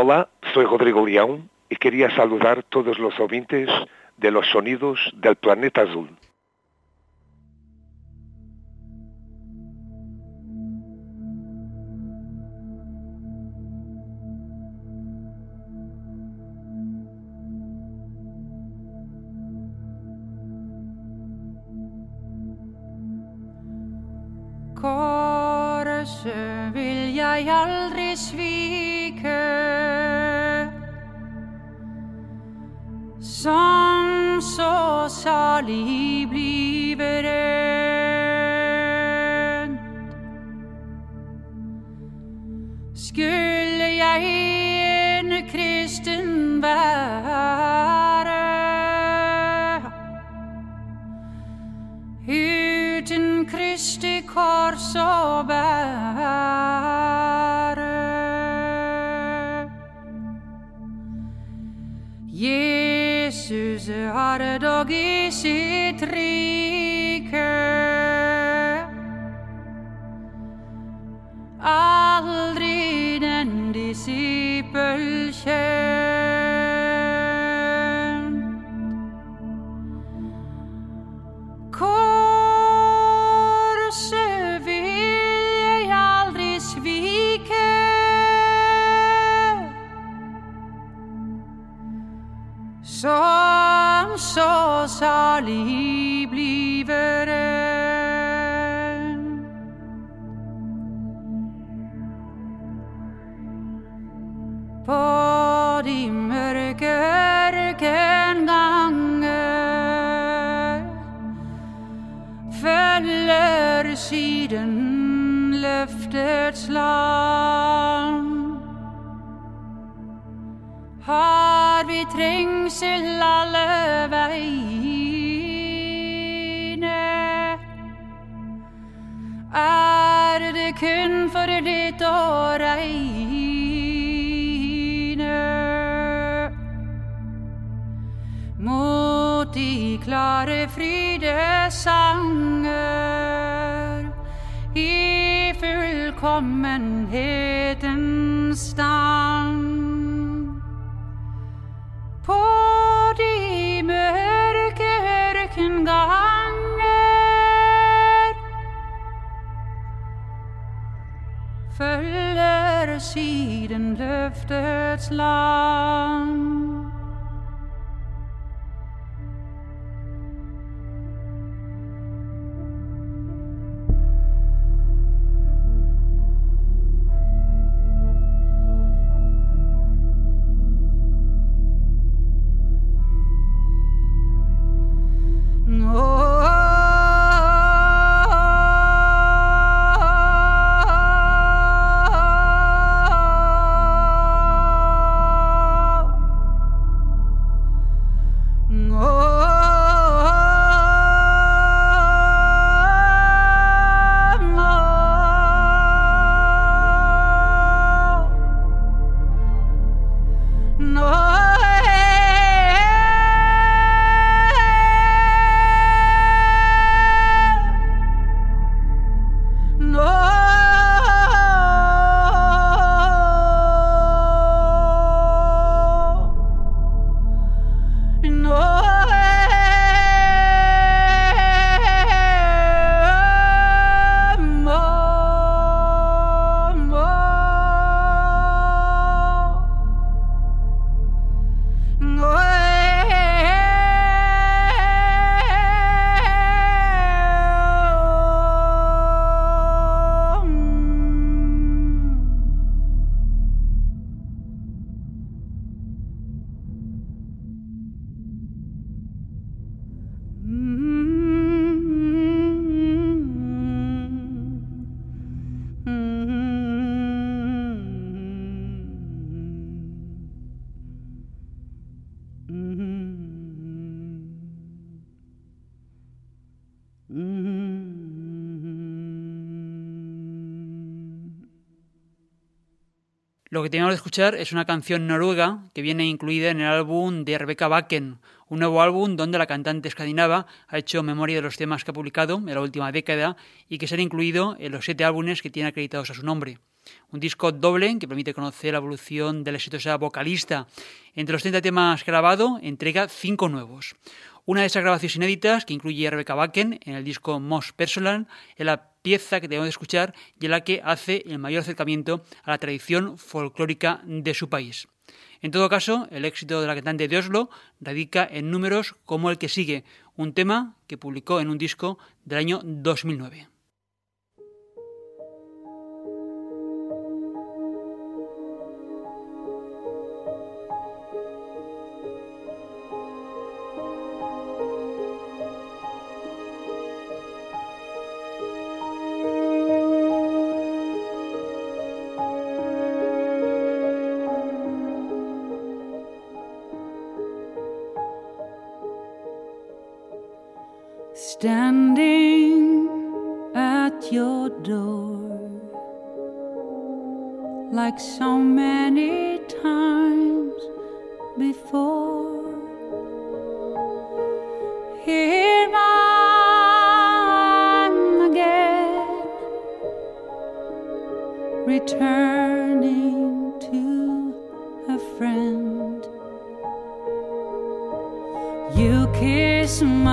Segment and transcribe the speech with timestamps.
[0.00, 3.68] Hola, soy Rodrigo León y quería saludar todos los oyentes
[4.16, 6.08] de los sonidos del planeta azul.
[24.76, 29.67] Korset vil jeg aldrig svike
[33.42, 37.24] Som så salig bliver
[39.62, 39.80] endt
[42.94, 44.24] Skulle jeg
[45.20, 47.38] en kristen være
[52.26, 56.67] Uten Kristi kors å bære
[63.28, 67.44] Jesus har dog i sitt rike
[71.60, 75.77] aldri den disippel kjent.
[95.48, 97.98] Salig bliver en.
[104.86, 107.88] På de mørke ørkenganger
[112.62, 118.28] følger siden løftets land.
[121.02, 124.87] Har vi trengsel alle veiene,
[146.68, 149.64] fullkommenhetens stand.
[152.24, 152.42] På
[153.16, 154.90] de mørke
[155.34, 156.34] ørkenganger
[161.78, 166.37] følger siden løftets land.
[283.58, 287.24] Lo que tenemos que escuchar es una canción noruega que viene incluida en el álbum
[287.24, 288.18] de Rebecca Bakken,
[288.48, 291.92] un nuevo álbum donde la cantante escandinava ha hecho memoria de los temas que ha
[291.92, 293.36] publicado en la última década
[293.68, 296.60] y que será incluido en los siete álbumes que tiene acreditados a su nombre.
[297.10, 300.68] Un disco doble que permite conocer la evolución de la exitosa vocalista.
[301.16, 303.96] Entre los 30 temas grabados, entrega 5 nuevos.
[304.44, 308.28] Una de esas grabaciones inéditas, que incluye a Rebecca Bakken en el disco Most Personal,
[308.54, 312.22] es la pieza que debemos de escuchar y en la que hace el mayor acercamiento
[312.42, 314.86] a la tradición folclórica de su país.
[315.40, 317.48] En todo caso, el éxito de la cantante de Oslo
[317.80, 319.84] radica en números como el que sigue,
[320.16, 323.57] un tema que publicó en un disco del año 2009.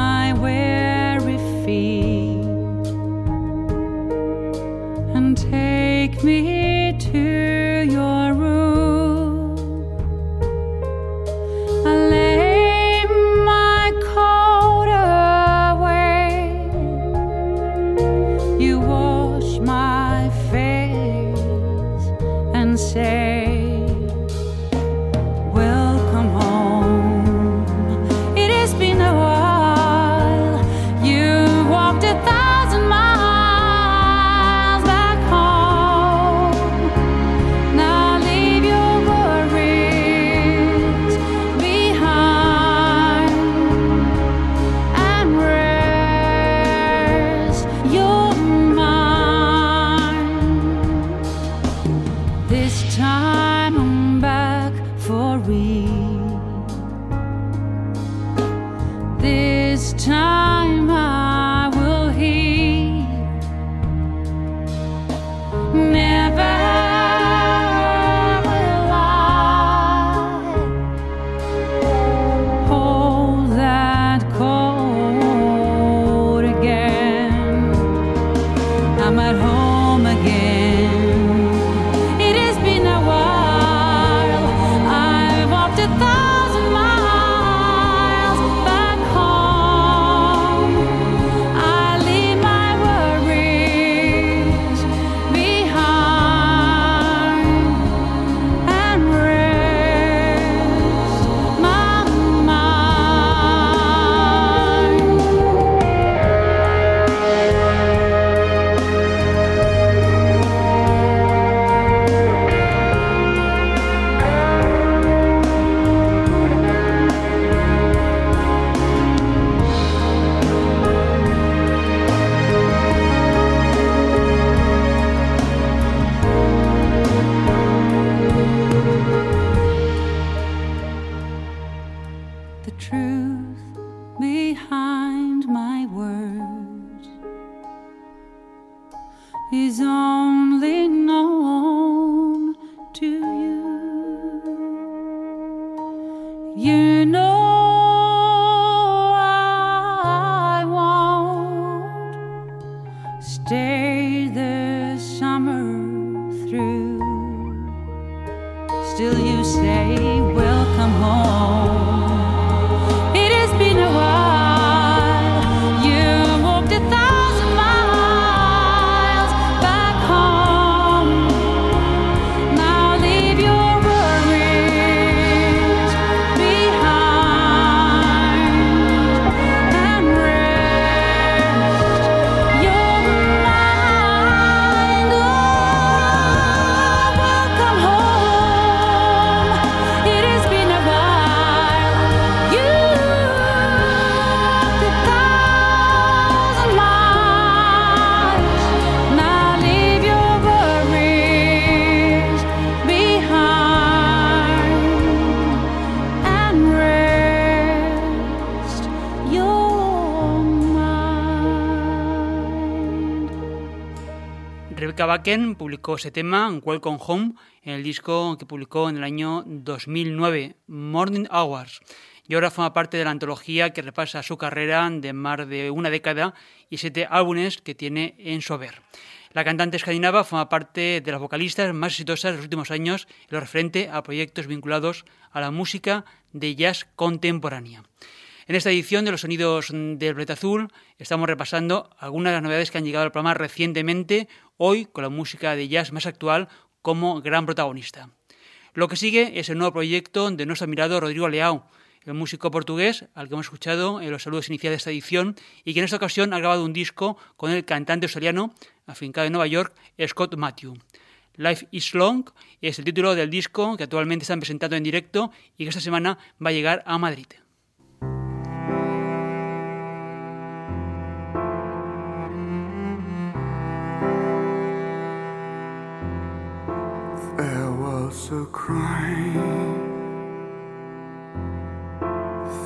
[0.06, 2.86] my weary feet
[5.16, 6.55] and take me.
[215.15, 220.57] Bakken publicó ese tema, Welcome Home, en el disco que publicó en el año 2009,
[220.67, 221.79] Morning Hours.
[222.27, 225.89] Y ahora forma parte de la antología que repasa su carrera de más de una
[225.89, 226.34] década
[226.69, 228.81] y siete álbumes que tiene en su haber.
[229.31, 233.27] La cantante escandinava forma parte de las vocalistas más exitosas de los últimos años en
[233.36, 236.03] lo referente a proyectos vinculados a la música
[236.34, 237.84] de jazz contemporánea.
[238.48, 242.70] En esta edición de los sonidos del Planeta Azul estamos repasando algunas de las novedades
[242.70, 246.48] que han llegado al programa recientemente, hoy con la música de jazz más actual
[246.84, 248.12] como gran protagonista.
[248.75, 251.66] Lo que sigue es el nuevo proyecto de nuestro admirado Rodrigo Leao,
[252.04, 255.74] el músico portugués al que hemos escuchado en los saludos iniciales de esta edición y
[255.74, 258.54] que en esta ocasión ha grabado un disco con el cantante australiano
[258.86, 259.74] afincado en Nueva York,
[260.06, 260.75] Scott Matthew.
[261.38, 262.30] Life is Long
[262.62, 266.20] es el título del disco que actualmente están presentando en directo y que esta semana
[266.40, 267.25] va a llegar a Madrid.
[278.29, 279.34] Was a crime.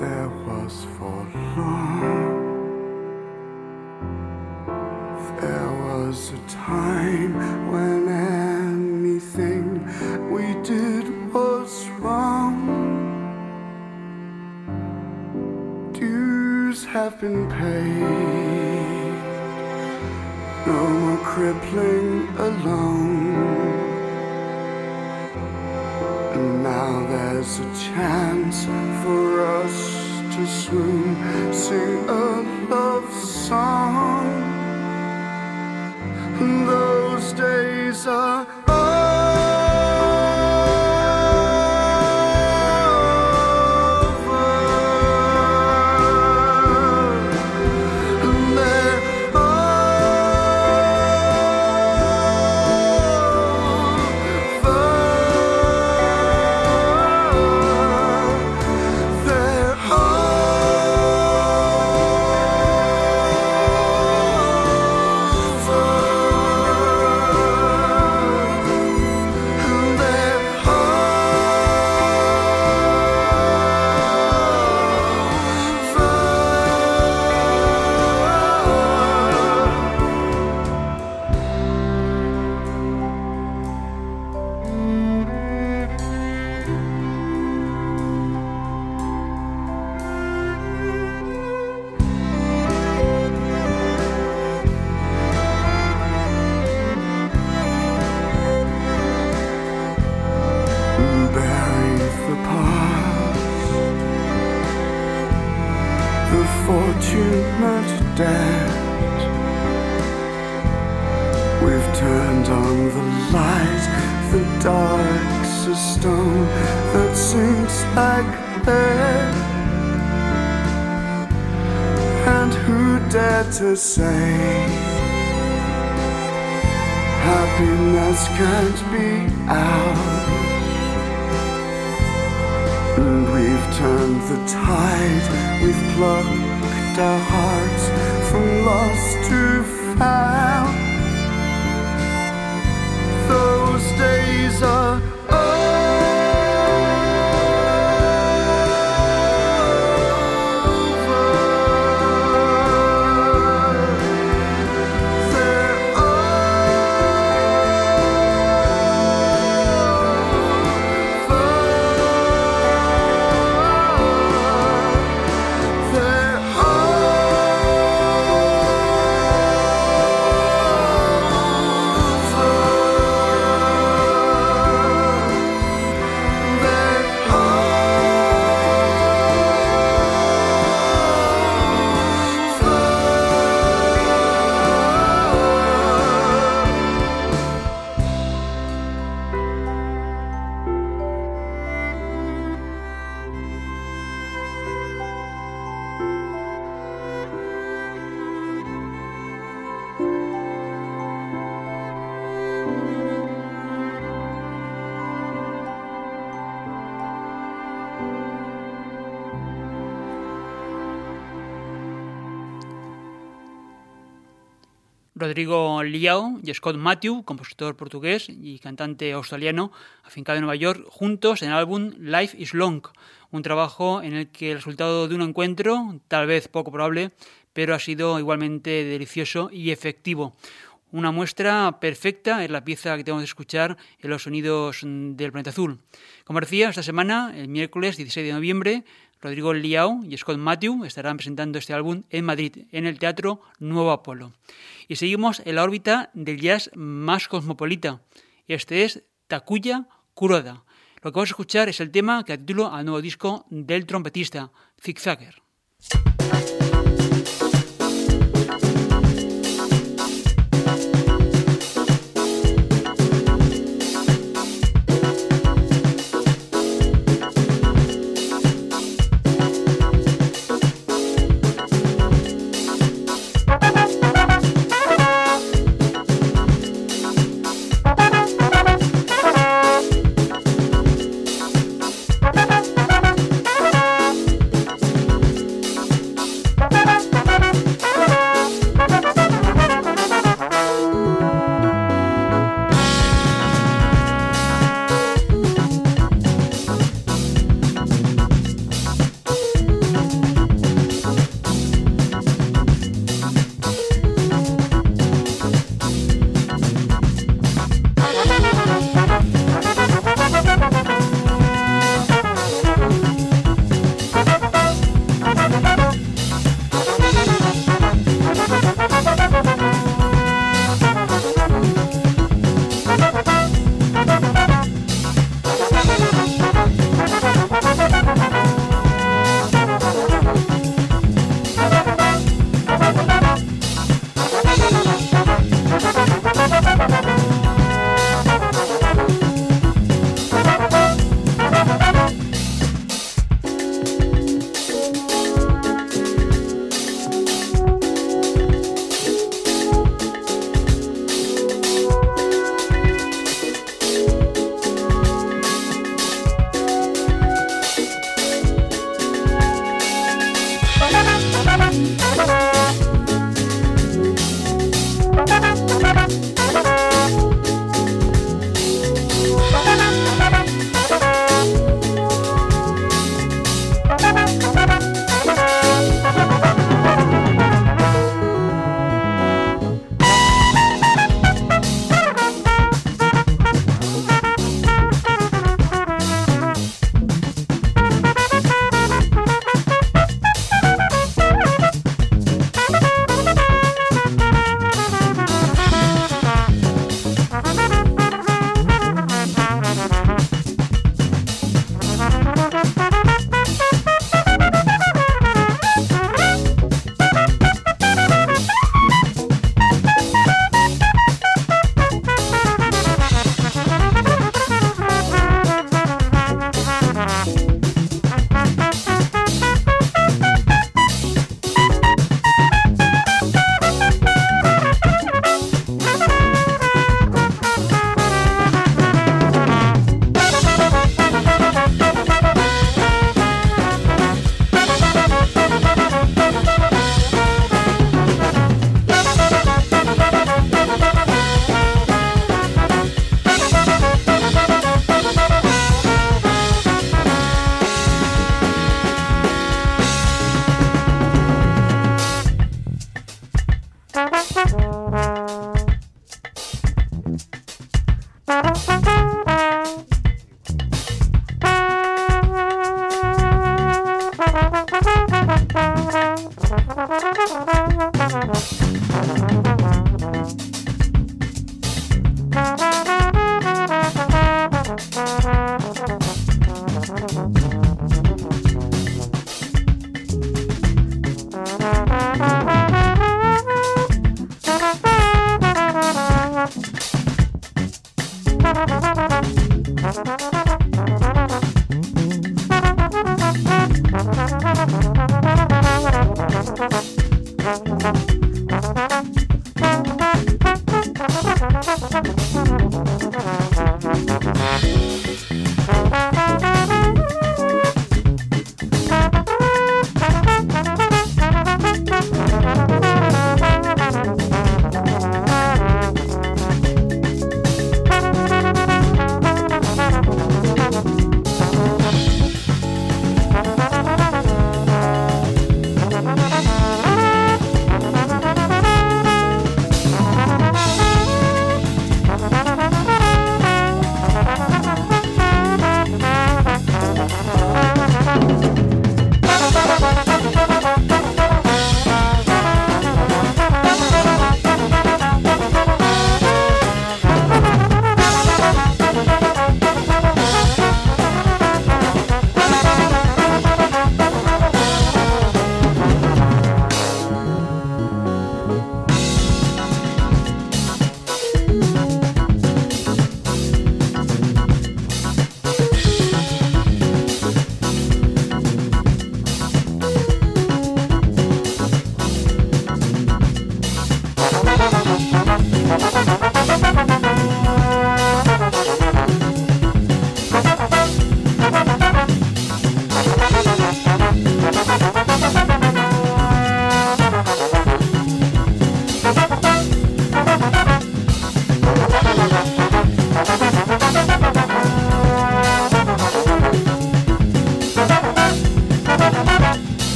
[0.00, 2.38] There was for long.
[5.40, 7.34] There was a time
[7.72, 9.64] when anything
[10.30, 12.58] we did was wrong.
[15.92, 19.18] Dues have been paid.
[20.66, 23.37] No more crippling alone.
[26.78, 28.58] Now there's a chance
[29.02, 29.24] for
[29.62, 29.78] us
[30.34, 31.16] to swoon,
[31.52, 32.26] sing a
[32.72, 33.12] love
[33.48, 34.26] song.
[36.72, 38.46] Those days are
[106.98, 108.70] fortunate dead.
[111.62, 113.84] We've turned on the light,
[114.32, 116.46] the dark's a stone
[116.92, 119.34] that sinks like lead.
[122.26, 124.36] And who dared to say
[127.28, 129.08] happiness can't be
[129.48, 130.28] ours?
[132.98, 135.98] And we've turned the tide, we've
[136.98, 137.84] our hearts
[138.28, 139.62] from lost to
[139.96, 140.76] found.
[143.28, 145.00] Those days are
[215.38, 219.70] Rodrigo Liao y Scott Matthew, compositor portugués y cantante australiano,
[220.02, 222.82] afincado en Nueva York, juntos en el álbum Life is Long,
[223.30, 227.12] un trabajo en el que el resultado de un encuentro, tal vez poco probable,
[227.52, 230.34] pero ha sido igualmente delicioso y efectivo.
[230.90, 235.50] Una muestra perfecta es la pieza que tenemos que escuchar en los sonidos del planeta
[235.50, 235.78] azul.
[236.24, 238.84] Como decía, esta semana, el miércoles 16 de noviembre,
[239.20, 243.90] Rodrigo Liao y Scott Matthew estarán presentando este álbum en Madrid, en el Teatro Nuevo
[243.90, 244.32] Apolo.
[244.86, 248.00] Y seguimos en la órbita del jazz más cosmopolita.
[248.46, 250.64] Este es Takuya Kuroda.
[251.02, 253.86] Lo que vamos a escuchar es el tema que da título al nuevo disco del
[253.86, 255.42] trompetista, Zigzagger.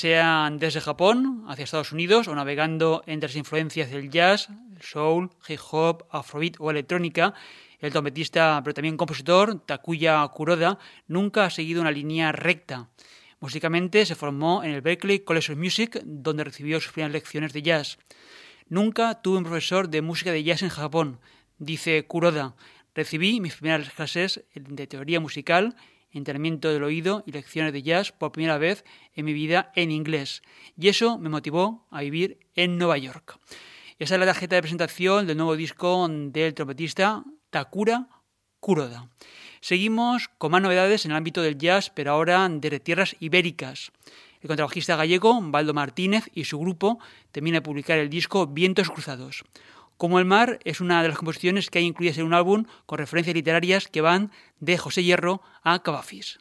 [0.00, 4.48] Sean desde Japón hacia Estados Unidos o navegando entre las influencias del jazz,
[4.80, 7.34] soul, hip hop, afrobeat o electrónica,
[7.80, 12.88] el trompetista pero también compositor Takuya Kuroda nunca ha seguido una línea recta.
[13.40, 17.60] Musicalmente se formó en el Berklee College of Music, donde recibió sus primeras lecciones de
[17.60, 17.98] jazz.
[18.70, 21.20] Nunca tuve un profesor de música de jazz en Japón,
[21.58, 22.54] dice Kuroda.
[22.94, 25.76] Recibí mis primeras clases de teoría musical,
[26.12, 30.42] entrenamiento del oído y lecciones de jazz por primera vez en mi vida en inglés.
[30.76, 33.38] Y eso me motivó a vivir en Nueva York.
[33.98, 38.08] Esa es la tarjeta de presentación del nuevo disco del trompetista Takura
[38.58, 39.10] Kuroda.
[39.60, 43.92] Seguimos con más novedades en el ámbito del jazz, pero ahora de tierras ibéricas.
[44.40, 46.98] El contrabajista gallego Baldo Martínez y su grupo
[47.30, 49.44] terminan de publicar el disco Vientos Cruzados.
[50.00, 52.96] Como el mar es una de las composiciones que hay incluidas en un álbum con
[52.96, 56.38] referencias literarias que van de José Hierro a Cavafis.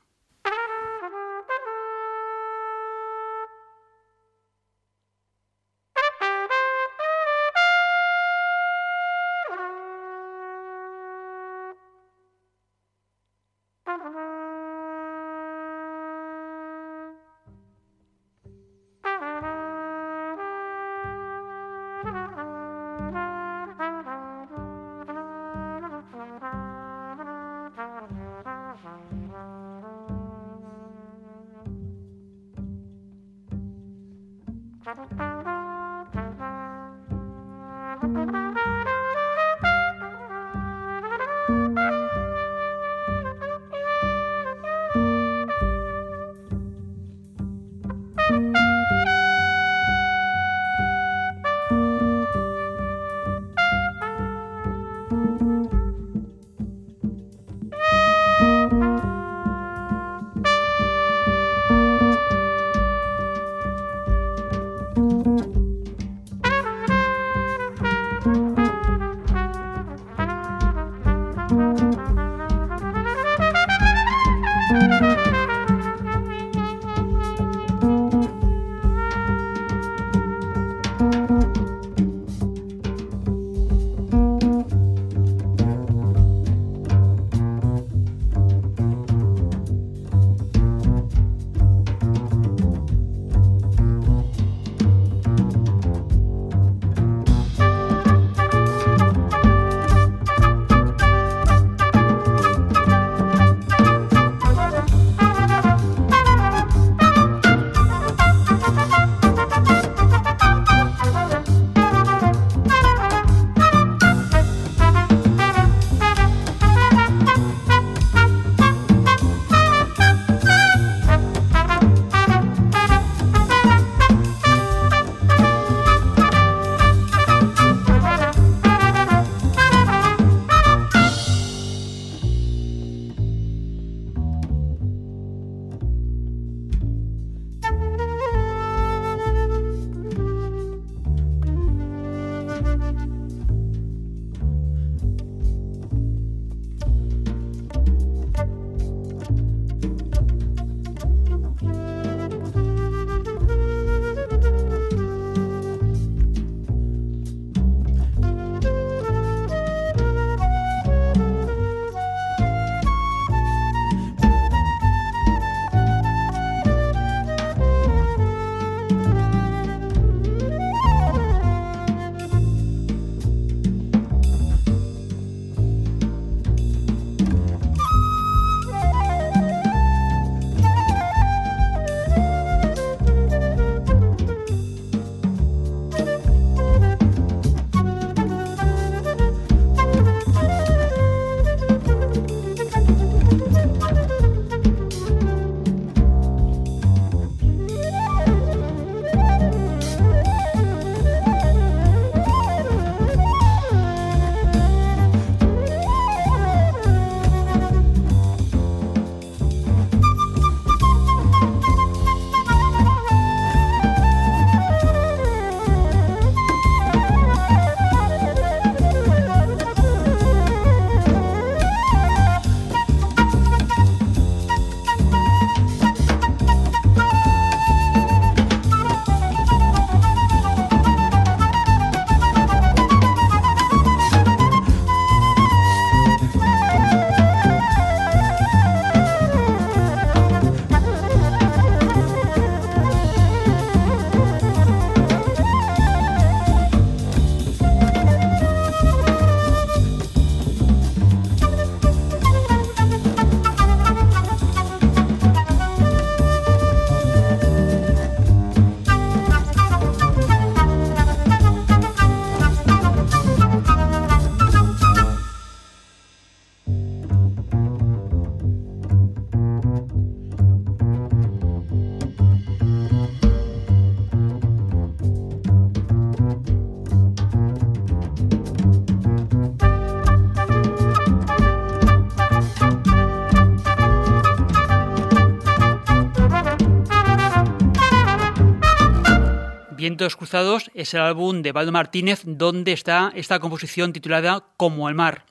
[289.89, 294.93] Vientos Cruzados es el álbum de Baldo Martínez donde está esta composición titulada Como el
[294.93, 295.25] mar.